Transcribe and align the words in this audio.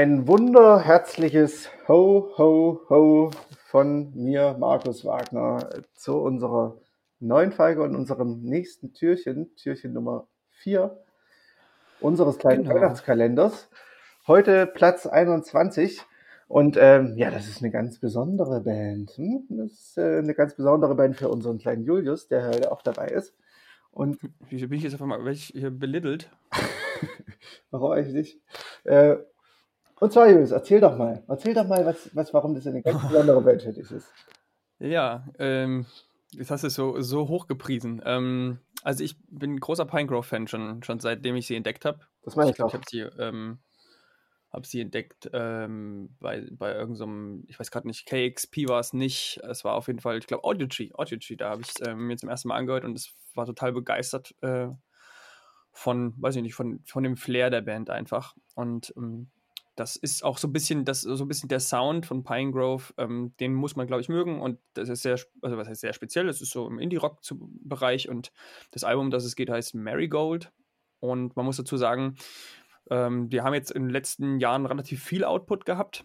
Ein 0.00 0.26
wunderherzliches 0.26 1.68
Ho, 1.86 2.32
Ho, 2.38 2.80
Ho 2.88 3.30
von 3.66 4.14
mir, 4.14 4.56
Markus 4.58 5.04
Wagner, 5.04 5.68
zu 5.92 6.16
unserer 6.16 6.78
neuen 7.18 7.52
Folge 7.52 7.82
und 7.82 7.94
unserem 7.94 8.40
nächsten 8.40 8.94
Türchen, 8.94 9.54
Türchen 9.56 9.92
Nummer 9.92 10.26
4 10.52 10.98
unseres 12.00 12.38
kleinen 12.38 12.62
Genau. 12.62 12.76
Weihnachtskalenders. 12.76 13.68
Heute 14.26 14.66
Platz 14.66 15.06
21. 15.06 16.00
Und 16.48 16.78
ähm, 16.80 17.18
ja, 17.18 17.30
das 17.30 17.46
ist 17.46 17.60
eine 17.60 17.70
ganz 17.70 17.98
besondere 17.98 18.62
Band. 18.62 19.10
Hm? 19.18 19.44
Das 19.50 19.72
ist 19.72 19.98
äh, 19.98 20.16
eine 20.16 20.32
ganz 20.32 20.54
besondere 20.54 20.94
Band 20.94 21.16
für 21.16 21.28
unseren 21.28 21.58
kleinen 21.58 21.84
Julius, 21.84 22.26
der 22.26 22.48
heute 22.48 22.72
auch 22.72 22.80
dabei 22.80 23.08
ist. 23.08 23.34
Und 23.90 24.18
Wieso 24.48 24.66
bin 24.66 24.78
ich 24.78 24.84
jetzt 24.84 24.94
einfach 24.94 25.04
mal 25.04 25.22
welch 25.26 25.52
hier 25.54 25.70
belittelt? 25.70 26.30
warum 27.70 27.92
eigentlich 27.92 28.14
nicht? 28.14 28.40
Äh, 28.84 29.16
und 30.00 30.12
zwar, 30.12 30.28
Julius, 30.28 30.50
erzähl 30.50 30.80
doch 30.80 30.96
mal. 30.96 31.22
Erzähl 31.28 31.54
doch 31.54 31.66
mal, 31.66 31.84
was, 31.84 32.10
was, 32.14 32.32
warum 32.34 32.54
das 32.54 32.66
eine 32.66 32.82
ganz 32.82 33.00
besondere 33.08 33.40
Band 33.42 33.62
für 33.62 33.72
dich 33.72 33.90
ist. 33.90 34.08
Ja, 34.78 35.28
ähm, 35.38 35.86
jetzt 36.32 36.50
hast 36.50 36.62
du 36.62 36.68
es 36.68 36.74
so, 36.74 37.00
so 37.00 37.28
hochgepriesen. 37.28 38.00
Ähm, 38.04 38.60
also 38.82 39.04
ich 39.04 39.16
bin 39.28 39.54
ein 39.54 39.60
großer 39.60 39.84
Pinegrove-Fan 39.84 40.48
schon, 40.48 40.82
schon 40.82 41.00
seitdem 41.00 41.36
ich 41.36 41.46
sie 41.46 41.54
entdeckt 41.54 41.84
habe. 41.84 42.00
Das 42.22 42.34
meine 42.34 42.48
Ich 42.48 42.52
ich 42.52 42.56
glaube, 42.56 42.70
auch. 42.70 42.74
ich 42.74 42.74
habe 42.74 42.84
sie, 42.88 43.22
ähm, 43.22 43.58
hab 44.50 44.66
sie 44.66 44.80
entdeckt 44.80 45.28
ähm, 45.34 46.16
bei, 46.18 46.48
bei 46.50 46.74
irgendeinem, 46.74 47.44
ich 47.46 47.60
weiß 47.60 47.70
gerade 47.70 47.86
nicht, 47.86 48.06
KXP 48.06 48.68
war 48.68 48.80
es 48.80 48.94
nicht. 48.94 49.38
Es 49.42 49.64
war 49.64 49.74
auf 49.74 49.86
jeden 49.86 50.00
Fall, 50.00 50.16
ich 50.16 50.26
glaube, 50.26 50.44
Audiotree. 50.44 50.90
Audiotree, 50.94 51.36
da 51.36 51.50
habe 51.50 51.62
ich 51.62 51.68
es 51.68 51.86
ähm, 51.86 52.06
mir 52.06 52.16
zum 52.16 52.30
ersten 52.30 52.48
Mal 52.48 52.56
angehört 52.56 52.84
und 52.84 52.96
es 52.96 53.14
war 53.34 53.44
total 53.44 53.72
begeistert 53.72 54.34
äh, 54.40 54.68
von, 55.72 56.14
weiß 56.16 56.36
ich 56.36 56.42
nicht, 56.42 56.54
von, 56.54 56.80
von 56.86 57.02
dem 57.02 57.16
Flair 57.16 57.50
der 57.50 57.60
Band 57.60 57.90
einfach. 57.90 58.34
Und 58.54 58.94
ähm, 58.96 59.30
das 59.80 59.96
ist 59.96 60.22
auch 60.22 60.36
so 60.36 60.46
ein 60.46 60.52
bisschen, 60.52 60.84
das, 60.84 61.00
so 61.00 61.24
ein 61.24 61.28
bisschen 61.28 61.48
der 61.48 61.58
Sound 61.58 62.04
von 62.04 62.22
Pinegrove, 62.22 62.92
ähm, 62.98 63.34
den 63.40 63.54
muss 63.54 63.76
man, 63.76 63.86
glaube 63.86 64.02
ich, 64.02 64.10
mögen. 64.10 64.40
Und 64.40 64.58
das 64.74 64.90
ist 64.90 65.02
sehr, 65.02 65.18
also 65.40 65.56
was 65.56 65.68
heißt 65.68 65.80
sehr 65.80 65.94
speziell, 65.94 66.26
das 66.26 66.42
ist 66.42 66.50
so 66.50 66.66
im 66.66 66.78
Indie-Rock-Bereich 66.78 68.10
und 68.10 68.30
das 68.72 68.84
Album, 68.84 69.06
um 69.06 69.10
das 69.10 69.24
es 69.24 69.36
geht, 69.36 69.48
heißt 69.48 69.74
Marigold. 69.74 70.52
Und 71.00 71.34
man 71.34 71.46
muss 71.46 71.56
dazu 71.56 71.78
sagen, 71.78 72.16
ähm, 72.90 73.30
die 73.30 73.40
haben 73.40 73.54
jetzt 73.54 73.70
in 73.70 73.84
den 73.84 73.90
letzten 73.90 74.38
Jahren 74.38 74.66
relativ 74.66 75.02
viel 75.02 75.24
Output 75.24 75.64
gehabt. 75.64 76.04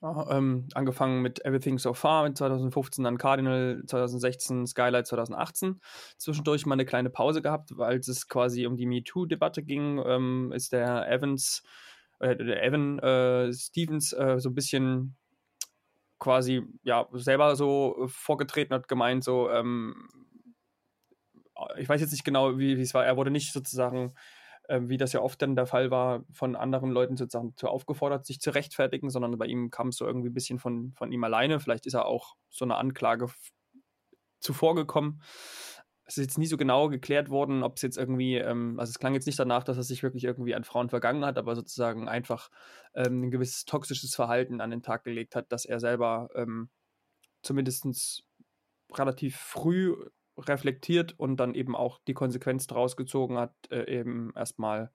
Ah, 0.00 0.26
ähm, 0.36 0.66
angefangen 0.74 1.22
mit 1.22 1.44
Everything 1.44 1.78
So 1.78 1.94
Far 1.94 2.24
mit 2.24 2.36
2015, 2.36 3.04
dann 3.04 3.18
Cardinal 3.18 3.84
2016, 3.86 4.66
Skylight 4.66 5.06
2018. 5.06 5.80
Zwischendurch 6.18 6.66
mal 6.66 6.74
eine 6.74 6.84
kleine 6.84 7.08
Pause 7.08 7.40
gehabt, 7.40 7.78
weil 7.78 7.98
es 7.98 8.28
quasi 8.28 8.66
um 8.66 8.76
die 8.76 8.86
MeToo-Debatte 8.86 9.62
ging. 9.62 10.02
Ähm, 10.04 10.52
ist 10.52 10.72
der 10.72 11.08
Evans, 11.08 11.62
äh, 12.24 12.66
Evan 12.66 12.98
äh, 12.98 13.52
Stevens 13.52 14.12
äh, 14.12 14.38
so 14.38 14.50
ein 14.50 14.54
bisschen 14.54 15.16
quasi 16.18 16.62
ja 16.82 17.06
selber 17.12 17.54
so 17.54 18.04
äh, 18.04 18.08
vorgetreten 18.08 18.74
hat, 18.74 18.88
gemeint 18.88 19.22
so, 19.24 19.50
ähm, 19.50 20.08
ich 21.76 21.88
weiß 21.88 22.00
jetzt 22.00 22.12
nicht 22.12 22.24
genau, 22.24 22.58
wie 22.58 22.72
es 22.80 22.94
war. 22.94 23.04
Er 23.04 23.16
wurde 23.16 23.30
nicht 23.30 23.52
sozusagen, 23.52 24.14
ähm, 24.68 24.88
wie 24.88 24.96
das 24.96 25.12
ja 25.12 25.20
oft 25.20 25.40
dann 25.42 25.54
der 25.54 25.66
Fall 25.66 25.90
war, 25.90 26.24
von 26.32 26.56
anderen 26.56 26.90
Leuten 26.90 27.16
sozusagen 27.16 27.54
zu 27.56 27.68
aufgefordert, 27.68 28.24
sich 28.26 28.40
zu 28.40 28.50
rechtfertigen, 28.50 29.10
sondern 29.10 29.36
bei 29.38 29.46
ihm 29.46 29.70
kam 29.70 29.88
es 29.88 29.96
so 29.96 30.06
irgendwie 30.06 30.30
ein 30.30 30.34
bisschen 30.34 30.58
von, 30.58 30.92
von 30.96 31.12
ihm 31.12 31.22
alleine. 31.24 31.60
Vielleicht 31.60 31.86
ist 31.86 31.94
er 31.94 32.06
auch 32.06 32.36
so 32.48 32.64
eine 32.64 32.76
Anklage 32.76 33.28
zuvor 34.40 34.74
gekommen. 34.74 35.22
Es 36.06 36.18
ist 36.18 36.24
jetzt 36.24 36.38
nie 36.38 36.46
so 36.46 36.56
genau 36.56 36.88
geklärt 36.88 37.30
worden, 37.30 37.62
ob 37.62 37.76
es 37.76 37.82
jetzt 37.82 37.96
irgendwie, 37.96 38.36
ähm, 38.36 38.78
also 38.78 38.90
es 38.90 38.98
klang 38.98 39.14
jetzt 39.14 39.26
nicht 39.26 39.38
danach, 39.38 39.64
dass 39.64 39.78
er 39.78 39.82
sich 39.82 40.02
wirklich 40.02 40.24
irgendwie 40.24 40.54
an 40.54 40.64
Frauen 40.64 40.90
vergangen 40.90 41.24
hat, 41.24 41.38
aber 41.38 41.56
sozusagen 41.56 42.08
einfach 42.08 42.50
ähm, 42.94 43.24
ein 43.24 43.30
gewisses 43.30 43.64
toxisches 43.64 44.14
Verhalten 44.14 44.60
an 44.60 44.70
den 44.70 44.82
Tag 44.82 45.04
gelegt 45.04 45.34
hat, 45.34 45.50
dass 45.50 45.64
er 45.64 45.80
selber 45.80 46.28
ähm, 46.34 46.68
zumindest 47.42 48.24
relativ 48.92 49.36
früh 49.36 49.94
reflektiert 50.38 51.18
und 51.18 51.36
dann 51.36 51.54
eben 51.54 51.76
auch 51.76 52.00
die 52.06 52.14
Konsequenz 52.14 52.66
daraus 52.66 52.96
gezogen 52.96 53.38
hat, 53.38 53.54
äh, 53.70 53.84
eben 53.98 54.32
erstmal 54.34 54.90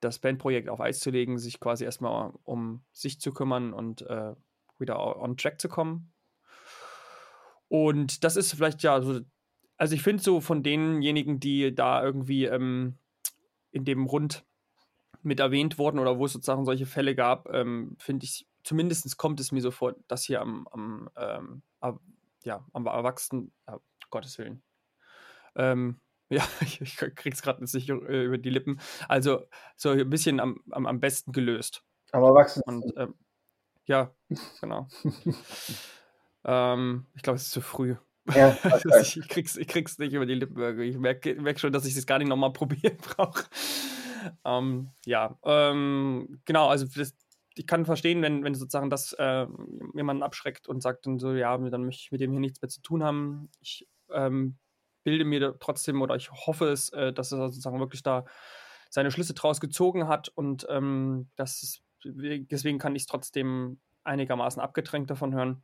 das 0.00 0.18
Bandprojekt 0.18 0.68
auf 0.68 0.80
Eis 0.80 1.00
zu 1.00 1.10
legen, 1.10 1.38
sich 1.38 1.60
quasi 1.60 1.84
erstmal 1.84 2.32
um 2.42 2.84
sich 2.92 3.20
zu 3.20 3.32
kümmern 3.32 3.72
und 3.72 4.02
äh, 4.02 4.34
wieder 4.78 5.16
on 5.20 5.36
track 5.36 5.60
zu 5.60 5.68
kommen. 5.68 6.12
Und 7.68 8.24
das 8.24 8.36
ist 8.36 8.52
vielleicht 8.52 8.82
ja 8.82 9.00
so, 9.00 9.20
also 9.76 9.94
ich 9.94 10.02
finde 10.02 10.22
so 10.22 10.40
von 10.40 10.62
denjenigen, 10.62 11.40
die 11.40 11.74
da 11.74 12.02
irgendwie 12.02 12.44
ähm, 12.44 12.98
in 13.72 13.84
dem 13.84 14.06
Rund 14.06 14.44
mit 15.22 15.40
erwähnt 15.40 15.78
wurden 15.78 15.98
oder 15.98 16.18
wo 16.18 16.26
es 16.26 16.32
sozusagen 16.32 16.64
solche 16.64 16.86
Fälle 16.86 17.14
gab, 17.14 17.52
ähm, 17.52 17.96
finde 17.98 18.24
ich, 18.24 18.46
zumindest 18.62 19.16
kommt 19.18 19.40
es 19.40 19.52
mir 19.52 19.60
so 19.60 19.70
vor, 19.70 19.94
dass 20.08 20.24
hier 20.24 20.40
am, 20.40 20.68
am, 20.68 21.10
ähm, 21.16 21.62
ab- 21.80 22.00
ja, 22.44 22.64
am 22.72 22.86
Erwachsenen, 22.86 23.52
äh, 23.66 23.78
Gottes 24.10 24.38
Willen. 24.38 24.62
Ähm, 25.56 26.00
ja, 26.30 26.44
ich, 26.60 26.96
krieg's 26.96 27.42
gerade 27.42 27.62
nicht 27.62 27.88
äh, 27.88 28.24
über 28.24 28.38
die 28.38 28.50
Lippen. 28.50 28.80
Also 29.08 29.46
so 29.76 29.90
ein 29.90 30.10
bisschen 30.10 30.40
am, 30.40 30.60
am, 30.70 30.86
am 30.86 31.00
besten 31.00 31.32
gelöst. 31.32 31.84
Aber 32.12 32.34
wachsen. 32.34 32.62
Und 32.66 32.92
ähm, 32.96 33.14
ja, 33.86 34.12
genau. 34.60 34.88
ähm, 36.44 37.06
ich 37.14 37.22
glaube, 37.22 37.36
es 37.36 37.44
ist 37.44 37.50
zu 37.52 37.60
früh. 37.60 37.96
Ja, 38.34 38.56
okay. 38.64 39.00
ich, 39.00 39.28
krieg's, 39.28 39.56
ich 39.56 39.68
krieg's 39.68 39.98
nicht 39.98 40.12
über 40.12 40.26
die 40.26 40.34
Lippen. 40.34 40.58
irgendwie. 40.58 40.88
Ich 40.88 40.98
merke 40.98 41.34
merk 41.40 41.60
schon, 41.60 41.72
dass 41.72 41.86
ich 41.86 41.94
das 41.94 42.06
gar 42.06 42.18
nicht 42.18 42.28
nochmal 42.28 42.52
probieren 42.54 42.96
brauche. 42.98 43.44
Ähm, 44.44 44.90
ja, 45.04 45.38
ähm, 45.44 46.40
genau, 46.44 46.68
also 46.68 46.86
das, 46.86 47.14
ich 47.54 47.66
kann 47.66 47.86
verstehen, 47.86 48.22
wenn, 48.22 48.44
wenn 48.44 48.54
sozusagen 48.54 48.90
das 48.90 49.12
äh, 49.14 49.46
jemanden 49.94 50.22
abschreckt 50.22 50.68
und 50.68 50.82
sagt 50.82 51.06
dann 51.06 51.18
so, 51.18 51.32
ja, 51.32 51.56
dann 51.56 51.84
möchte 51.84 52.02
ich 52.02 52.12
mit 52.12 52.20
dem 52.20 52.32
hier 52.32 52.40
nichts 52.40 52.60
mehr 52.60 52.68
zu 52.68 52.82
tun 52.82 53.02
haben. 53.02 53.48
Ich 53.60 53.86
ähm, 54.10 54.56
bilde 55.04 55.24
mir 55.24 55.56
trotzdem 55.58 56.02
oder 56.02 56.16
ich 56.16 56.30
hoffe 56.30 56.68
es, 56.68 56.90
äh, 56.90 57.12
dass 57.12 57.32
er 57.32 57.38
sozusagen 57.38 57.78
wirklich 57.78 58.02
da 58.02 58.24
seine 58.90 59.10
Schlüsse 59.10 59.34
draus 59.34 59.60
gezogen 59.60 60.08
hat 60.08 60.28
und 60.28 60.66
ähm, 60.68 61.28
das 61.36 61.62
ist, 61.62 61.82
deswegen 62.04 62.78
kann 62.78 62.94
ich 62.94 63.02
es 63.02 63.06
trotzdem 63.06 63.80
einigermaßen 64.04 64.60
abgedrängt 64.60 65.10
davon 65.10 65.34
hören. 65.34 65.62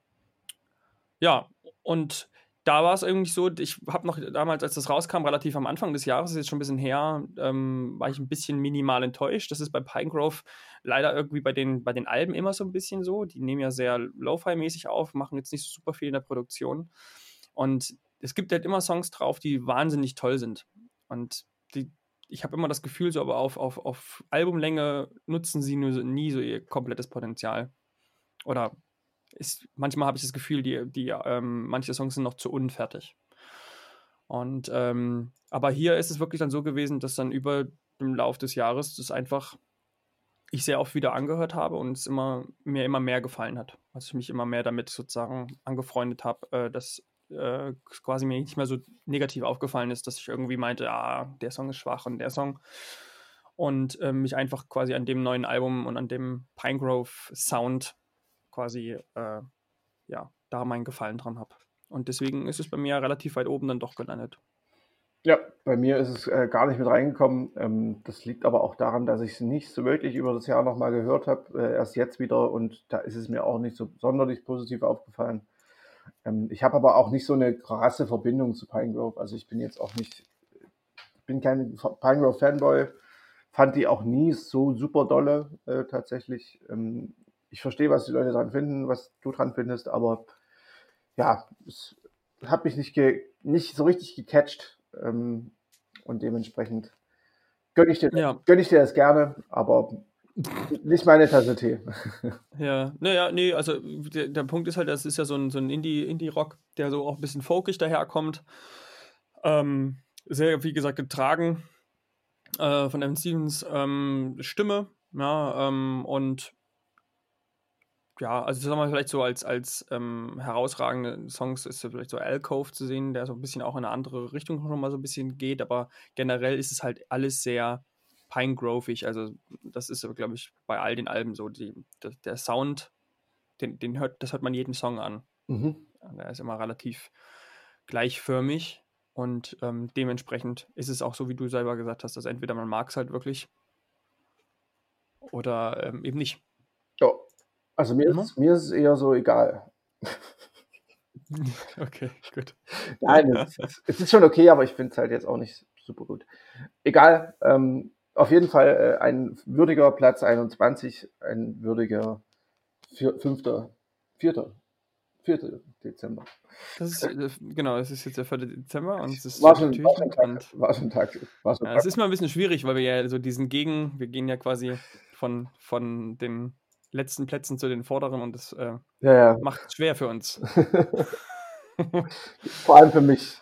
Ja, 1.21 1.49
und 1.83 2.28
da 2.65 2.84
war 2.84 2.95
es 2.95 3.03
irgendwie 3.03 3.31
so, 3.31 3.50
ich 3.59 3.78
habe 3.89 4.06
noch 4.06 4.19
damals, 4.33 4.62
als 4.62 4.75
das 4.75 4.89
rauskam, 4.89 5.25
relativ 5.25 5.56
am 5.56 5.67
Anfang 5.67 5.93
des 5.93 6.05
Jahres, 6.05 6.31
ist 6.31 6.37
jetzt 6.37 6.49
schon 6.49 6.59
ein 6.59 6.61
bisschen 6.61 6.78
her, 6.78 7.25
ähm, 7.37 7.99
war 7.99 8.09
ich 8.09 8.19
ein 8.19 8.28
bisschen 8.28 8.59
minimal 8.59 9.03
enttäuscht. 9.03 9.50
Das 9.50 9.61
ist 9.61 9.71
bei 9.71 9.81
Pinegrove 9.81 10.43
leider 10.84 11.15
irgendwie 11.15 11.41
bei 11.41 11.53
den, 11.53 11.83
bei 11.83 11.93
den 11.93 12.06
Alben 12.06 12.34
immer 12.34 12.53
so 12.53 12.65
ein 12.65 12.71
bisschen 12.71 13.03
so. 13.03 13.25
Die 13.25 13.41
nehmen 13.41 13.61
ja 13.61 13.72
sehr 13.72 13.99
Lo-Fi-mäßig 13.99 14.87
auf, 14.87 15.12
machen 15.15 15.39
jetzt 15.39 15.53
nicht 15.53 15.65
so 15.65 15.71
super 15.72 15.93
viel 15.93 16.09
in 16.09 16.15
der 16.15 16.21
Produktion. 16.21 16.91
Und 17.55 17.97
es 18.21 18.34
gibt 18.34 18.53
halt 18.53 18.65
immer 18.65 18.81
Songs 18.81 19.11
drauf, 19.11 19.41
die 19.41 19.67
wahnsinnig 19.67 20.15
toll 20.15 20.39
sind. 20.39 20.67
Und 21.09 21.45
die, 21.75 21.91
ich 22.28 22.45
habe 22.45 22.56
immer 22.56 22.69
das 22.69 22.83
Gefühl, 22.83 23.11
so 23.11 23.21
aber 23.21 23.39
auf, 23.39 23.56
auf, 23.56 23.78
auf 23.78 24.22
Albumlänge 24.31 25.11
nutzen 25.27 25.62
sie 25.62 25.75
nur 25.75 25.91
nie 26.05 26.31
so 26.31 26.41
ihr 26.41 26.65
komplettes 26.65 27.09
Potenzial. 27.09 27.72
Oder 28.45 28.77
ist, 29.34 29.66
manchmal 29.75 30.06
habe 30.06 30.16
ich 30.16 30.22
das 30.22 30.32
Gefühl, 30.32 30.62
die, 30.62 30.84
die, 30.87 31.09
ähm, 31.09 31.66
manche 31.69 31.94
Songs 31.94 32.15
sind 32.15 32.25
noch 32.25 32.34
zu 32.34 32.50
unfertig. 32.50 33.16
Und 34.26 34.70
ähm, 34.72 35.32
aber 35.50 35.70
hier 35.70 35.97
ist 35.97 36.10
es 36.10 36.19
wirklich 36.19 36.38
dann 36.38 36.50
so 36.50 36.62
gewesen, 36.62 37.00
dass 37.00 37.15
dann 37.15 37.32
über 37.32 37.66
den 38.00 38.15
Lauf 38.15 38.38
des 38.38 38.54
Jahres 38.54 38.97
das 38.97 39.10
einfach 39.10 39.56
ich 40.51 40.65
sehr 40.65 40.80
oft 40.80 40.95
wieder 40.95 41.15
angehört 41.15 41.54
habe 41.54 41.77
und 41.77 41.97
es 41.97 42.07
immer 42.07 42.45
mir 42.65 42.84
immer 42.84 43.01
mehr 43.01 43.21
gefallen 43.21 43.59
hat. 43.59 43.78
Also 43.92 44.07
ich 44.07 44.15
mich 44.15 44.30
immer 44.30 44.47
mehr 44.47 44.62
damit 44.62 44.91
sozusagen 44.91 45.59
angefreundet 45.65 46.24
habe, 46.24 46.51
äh, 46.53 46.71
dass 46.71 47.03
äh, 47.30 47.72
quasi 47.84 48.27
mir 48.27 48.39
nicht 48.39 48.57
mehr 48.57 48.66
so 48.66 48.78
negativ 49.07 49.42
aufgefallen 49.42 49.91
ist, 49.91 50.07
dass 50.07 50.18
ich 50.18 50.28
irgendwie 50.28 50.57
meinte, 50.59 50.91
ah, 50.91 51.34
der 51.41 51.51
Song 51.51 51.71
ist 51.71 51.77
schwach 51.77 52.07
und 52.07 52.18
der 52.18 52.30
Song. 52.30 52.59
Und 53.57 54.01
äh, 54.01 54.12
mich 54.12 54.36
einfach 54.36 54.68
quasi 54.68 54.95
an 54.95 55.07
dem 55.07 55.22
neuen 55.22 55.45
Album 55.45 55.86
und 55.86 55.97
an 55.97 56.09
dem 56.09 56.47
Pinegrove 56.57 57.10
Sound 57.34 57.97
quasi, 58.53 58.97
äh, 59.15 59.41
ja, 60.07 60.31
da 60.51 60.65
meinen 60.65 60.84
Gefallen 60.84 61.19
dran 61.19 61.39
habe. 61.39 61.54
Und 61.89 62.09
deswegen 62.09 62.47
ist 62.47 62.60
es 62.60 62.71
bei 62.71 62.77
mir 62.77 63.03
relativ 63.03 63.37
weit 63.37 63.49
oben 63.49 63.69
dann 63.69 63.81
doch 63.81 63.97
gelandet. 63.97 64.39
Ja, 65.25 65.39
bei 65.65 65.77
mir 65.77 65.99
ist 65.99 66.09
es 66.09 66.27
äh, 66.27 66.49
gar 66.51 66.66
nicht 66.66 66.78
mit 66.78 66.89
reingekommen. 66.89 67.53
Ähm, 67.57 68.03
das 68.04 68.25
liegt 68.25 68.45
aber 68.45 68.65
auch 68.65 68.75
daran, 68.75 69.07
dass 69.07 69.21
ich 69.21 69.33
es 69.33 69.41
nicht 69.41 69.72
so 69.72 69.84
wirklich 69.84 70.16
über 70.16 70.34
das 70.34 70.49
Jahr 70.49 70.65
nochmal 70.65 70.91
gehört 70.91 71.28
habe. 71.28 71.60
Äh, 71.60 71.75
erst 71.75 71.95
jetzt 71.95 72.19
wieder 72.19 72.51
und 72.51 72.84
da 72.89 72.99
ist 72.99 73.15
es 73.15 73.28
mir 73.28 73.45
auch 73.45 73.59
nicht 73.59 73.77
so 73.77 73.93
sonderlich 73.99 74.45
positiv 74.45 74.83
aufgefallen. 74.83 75.47
Ähm, 76.25 76.48
ich 76.51 76.65
habe 76.65 76.75
aber 76.75 76.97
auch 76.97 77.13
nicht 77.13 77.25
so 77.25 77.34
eine 77.34 77.55
krasse 77.57 78.09
Verbindung 78.09 78.55
zu 78.55 78.66
Pinegrove. 78.66 79.21
Also 79.21 79.37
ich 79.37 79.47
bin 79.47 79.60
jetzt 79.60 79.81
auch 79.81 79.95
nicht, 79.95 80.28
ich 81.15 81.25
bin 81.25 81.41
kein 81.41 81.77
Pinegrove-Fanboy, 81.77 82.89
fand 83.53 83.77
die 83.77 83.87
auch 83.87 84.03
nie 84.03 84.33
so 84.33 84.75
super 84.75 85.05
dolle 85.05 85.51
äh, 85.66 85.84
tatsächlich. 85.84 86.60
Ähm, 86.69 87.15
ich 87.53 87.60
verstehe, 87.60 87.91
was 87.91 88.07
die 88.07 88.13
Leute 88.13 88.33
dran 88.33 88.51
finden, 88.51 88.89
was 88.89 89.13
du 89.22 89.31
dran 89.31 89.54
findest, 89.54 89.87
aber 89.89 90.25
ja, 91.16 91.49
es 91.66 91.95
hat 92.45 92.65
mich 92.65 92.77
nicht, 92.77 92.95
ge 92.95 93.22
nicht 93.43 93.77
so 93.77 93.84
richtig 93.84 94.16
gecatcht. 94.16 94.78
Ähm, 95.01 95.53
und 96.04 96.22
dementsprechend 96.22 96.93
gönne 97.75 97.93
ich, 97.93 98.01
dir, 98.01 98.10
Ja. 98.15 98.41
gönn 98.45 98.59
ich 98.59 98.69
dir 98.69 98.78
das 98.81 98.95
gerne, 98.95 99.37
aber 99.51 100.03
Nicht 100.83 101.04
meine 101.04 101.28
Tasse 101.28 101.54
Tee. 101.54 101.78
Ja, 102.59 102.95
naja, 103.01 103.31
nee, 103.33 103.53
also 103.53 103.78
der, 103.81 104.28
der 104.28 104.45
Punkt 104.45 104.66
ist 104.69 104.77
halt, 104.78 104.89
das 104.89 105.05
ist 105.07 105.19
ja 105.19 105.25
so 105.25 105.34
ein, 105.34 105.51
so 105.51 105.59
ein 105.59 105.71
Indie- 105.71 106.05
Indie-Rock, 106.07 106.59
der 106.78 106.91
so 106.91 107.07
auch 107.07 107.16
ein 107.16 107.21
bisschen 107.21 107.43
folkig 107.43 107.78
daherkommt. 107.78 108.43
Ähm, 109.45 109.98
sehr, 110.27 110.63
wie 110.63 110.72
gesagt, 110.72 110.97
getragen 110.97 111.63
äh, 112.59 112.89
von 112.89 113.03
Evan 113.03 113.16
Stevens 113.16 113.65
ähm, 113.71 114.37
Stimme. 114.41 114.89
Ja, 115.13 115.69
ähm, 115.69 116.05
und 116.07 116.55
ja, 118.22 118.45
also 118.45 118.60
sagen 118.60 118.80
wir 118.80 118.89
vielleicht 118.89 119.09
so 119.09 119.21
als, 119.21 119.42
als 119.42 119.84
ähm, 119.91 120.39
herausragende 120.41 121.28
Songs 121.28 121.66
ist 121.66 121.80
vielleicht 121.80 122.10
so 122.10 122.19
Alcove 122.19 122.71
zu 122.71 122.86
sehen, 122.86 123.15
der 123.15 123.27
so 123.27 123.33
ein 123.33 123.41
bisschen 123.41 123.63
auch 123.63 123.74
in 123.74 123.84
eine 123.84 123.92
andere 123.92 124.33
Richtung 124.33 124.60
schon 124.60 124.78
mal 124.78 124.92
so 124.92 124.97
ein 124.97 125.03
bisschen 125.03 125.39
geht, 125.39 125.60
aber 125.60 125.89
generell 126.15 126.57
ist 126.57 126.71
es 126.71 126.84
halt 126.84 127.04
alles 127.10 127.42
sehr 127.42 127.84
Pine-Grovig, 128.30 129.09
also 129.09 129.33
das 129.65 129.91
ist, 129.91 130.07
glaube 130.15 130.36
ich, 130.36 130.53
bei 130.66 130.78
all 130.78 130.95
den 130.95 131.09
Alben 131.09 131.34
so, 131.34 131.48
die, 131.48 131.74
der, 132.01 132.13
der 132.24 132.36
Sound, 132.36 132.92
den, 133.60 133.80
den 133.80 133.98
hört, 133.98 134.22
das 134.22 134.33
hört 134.33 134.42
man 134.42 134.54
jeden 134.54 134.72
Song 134.72 135.01
an. 135.01 135.24
Mhm. 135.48 135.84
Der 136.16 136.30
ist 136.30 136.39
immer 136.39 136.60
relativ 136.60 137.10
gleichförmig 137.86 138.84
und 139.15 139.57
ähm, 139.63 139.92
dementsprechend 139.97 140.69
ist 140.77 140.89
es 140.89 141.03
auch 141.03 141.16
so, 141.16 141.28
wie 141.28 141.34
du 141.34 141.48
selber 141.48 141.74
gesagt 141.74 142.04
hast, 142.04 142.16
dass 142.16 142.27
entweder 142.27 142.54
man 142.54 142.69
mag 142.69 142.89
es 142.89 142.97
halt 142.97 143.10
wirklich 143.10 143.48
oder 145.19 145.83
ähm, 145.83 146.04
eben 146.04 146.19
nicht. 146.19 146.41
Ja, 147.01 147.09
also 147.83 147.97
mir, 147.97 148.09
ist, 148.11 148.39
mir 148.39 148.53
ist 148.55 148.67
es 148.67 148.71
eher 148.71 148.95
so 148.95 149.13
egal. 149.13 149.69
Okay, 151.79 152.11
gut. 152.34 152.55
Nein, 153.01 153.34
es, 153.37 153.59
ist- 153.59 153.83
es 153.87 154.01
ist 154.01 154.11
schon 154.11 154.23
okay, 154.23 154.49
aber 154.51 154.65
ich 154.65 154.73
finde 154.73 154.93
es 154.93 154.99
halt 154.99 155.11
jetzt 155.11 155.27
auch 155.27 155.37
nicht 155.37 155.67
super 155.84 156.05
gut. 156.05 156.25
Egal, 156.84 157.34
ähm, 157.43 157.93
auf 158.15 158.31
jeden 158.31 158.49
Fall 158.49 158.99
äh, 159.01 159.03
ein 159.03 159.41
würdiger 159.47 159.91
Platz 159.93 160.23
21, 160.23 161.09
ein 161.21 161.61
würdiger 161.63 162.23
vier, 162.95 163.19
fünfter, 163.19 163.71
vierter, 164.19 164.53
vierter 165.23 165.61
Dezember. 165.83 166.25
Das 166.79 166.91
ist, 166.93 167.03
äh, 167.03 167.29
genau, 167.41 167.79
es 167.79 167.91
ist 167.91 168.05
jetzt 168.05 168.19
der 168.19 168.25
4. 168.27 168.39
Dezember 168.39 169.01
und 169.03 169.11
es 169.11 169.25
ist 169.25 169.43
War 169.43 169.57
schon, 169.57 169.71
war 169.83 169.95
Türchen 169.95 170.13
schon, 170.13 170.31
und 170.31 170.43
Tag, 170.43 170.61
war 170.61 170.75
schon 170.75 170.91
Tag. 170.91 171.19
War 171.43 171.57
schon 171.57 171.67
ja, 171.67 171.73
Tag. 171.73 171.81
es 171.81 171.87
ist 171.87 171.97
mal 171.97 172.05
ein 172.05 172.11
bisschen 172.11 172.29
schwierig, 172.29 172.65
weil 172.65 172.77
wir 172.77 172.83
ja 172.83 173.09
so 173.09 173.19
diesen 173.19 173.49
Gegen, 173.49 173.99
wir 173.99 174.07
gehen 174.07 174.29
ja 174.29 174.37
quasi 174.37 174.77
von, 175.15 175.49
von 175.59 176.19
den 176.19 176.53
letzten 176.92 177.27
Plätzen 177.27 177.59
zu 177.59 177.68
den 177.68 177.83
vorderen 177.84 178.22
und 178.22 178.33
das 178.33 178.53
äh, 178.53 178.77
Ja, 179.00 179.12
ja. 179.12 179.39
macht 179.41 179.62
es 179.66 179.74
schwer 179.74 179.94
für 179.94 180.09
uns. 180.09 180.41
Vor 182.65 182.77
allem 182.77 182.92
für 182.92 183.00
mich. 183.00 183.39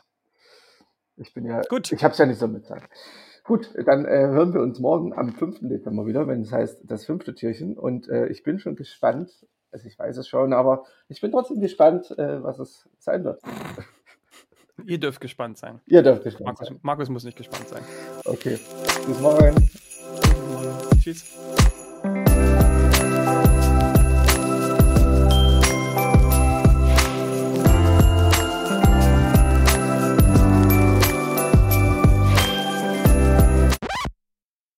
Ich 1.16 1.34
bin 1.34 1.44
ja, 1.44 1.60
Gut. 1.68 1.92
ich 1.92 2.02
habe 2.02 2.12
es 2.12 2.18
ja 2.18 2.26
nicht 2.26 2.38
so 2.38 2.48
mit 2.48 2.64
Zeit. 2.64 2.82
Gut, 3.44 3.70
dann 3.84 4.04
äh, 4.06 4.28
hören 4.28 4.54
wir 4.54 4.60
uns 4.60 4.78
morgen 4.78 5.12
am 5.12 5.32
5. 5.32 5.58
Dezember 5.62 6.06
wieder, 6.06 6.26
wenn 6.28 6.42
es 6.42 6.52
heißt 6.52 6.82
das 6.84 7.04
fünfte 7.04 7.34
Türchen. 7.34 7.76
Und 7.76 8.08
äh, 8.08 8.26
ich 8.28 8.42
bin 8.42 8.58
schon 8.58 8.76
gespannt, 8.76 9.30
also 9.72 9.86
ich 9.86 9.98
weiß 9.98 10.16
es 10.16 10.28
schon, 10.28 10.52
aber 10.52 10.84
ich 11.08 11.20
bin 11.20 11.32
trotzdem 11.32 11.60
gespannt, 11.60 12.10
äh, 12.16 12.42
was 12.42 12.58
es 12.58 12.88
sein 12.98 13.24
wird. 13.24 13.40
Ihr 14.86 14.98
dürft 14.98 15.20
gespannt 15.20 15.58
sein. 15.58 15.80
Ihr 15.86 16.02
dürft 16.02 16.22
gespannt 16.24 16.46
Markus, 16.46 16.68
sein. 16.68 16.78
Markus 16.82 17.08
muss 17.08 17.24
nicht 17.24 17.36
gespannt 17.36 17.68
sein. 17.68 17.82
Okay, 18.24 18.58
bis 19.06 19.20
morgen. 19.20 19.70
Tschüss. 21.02 21.49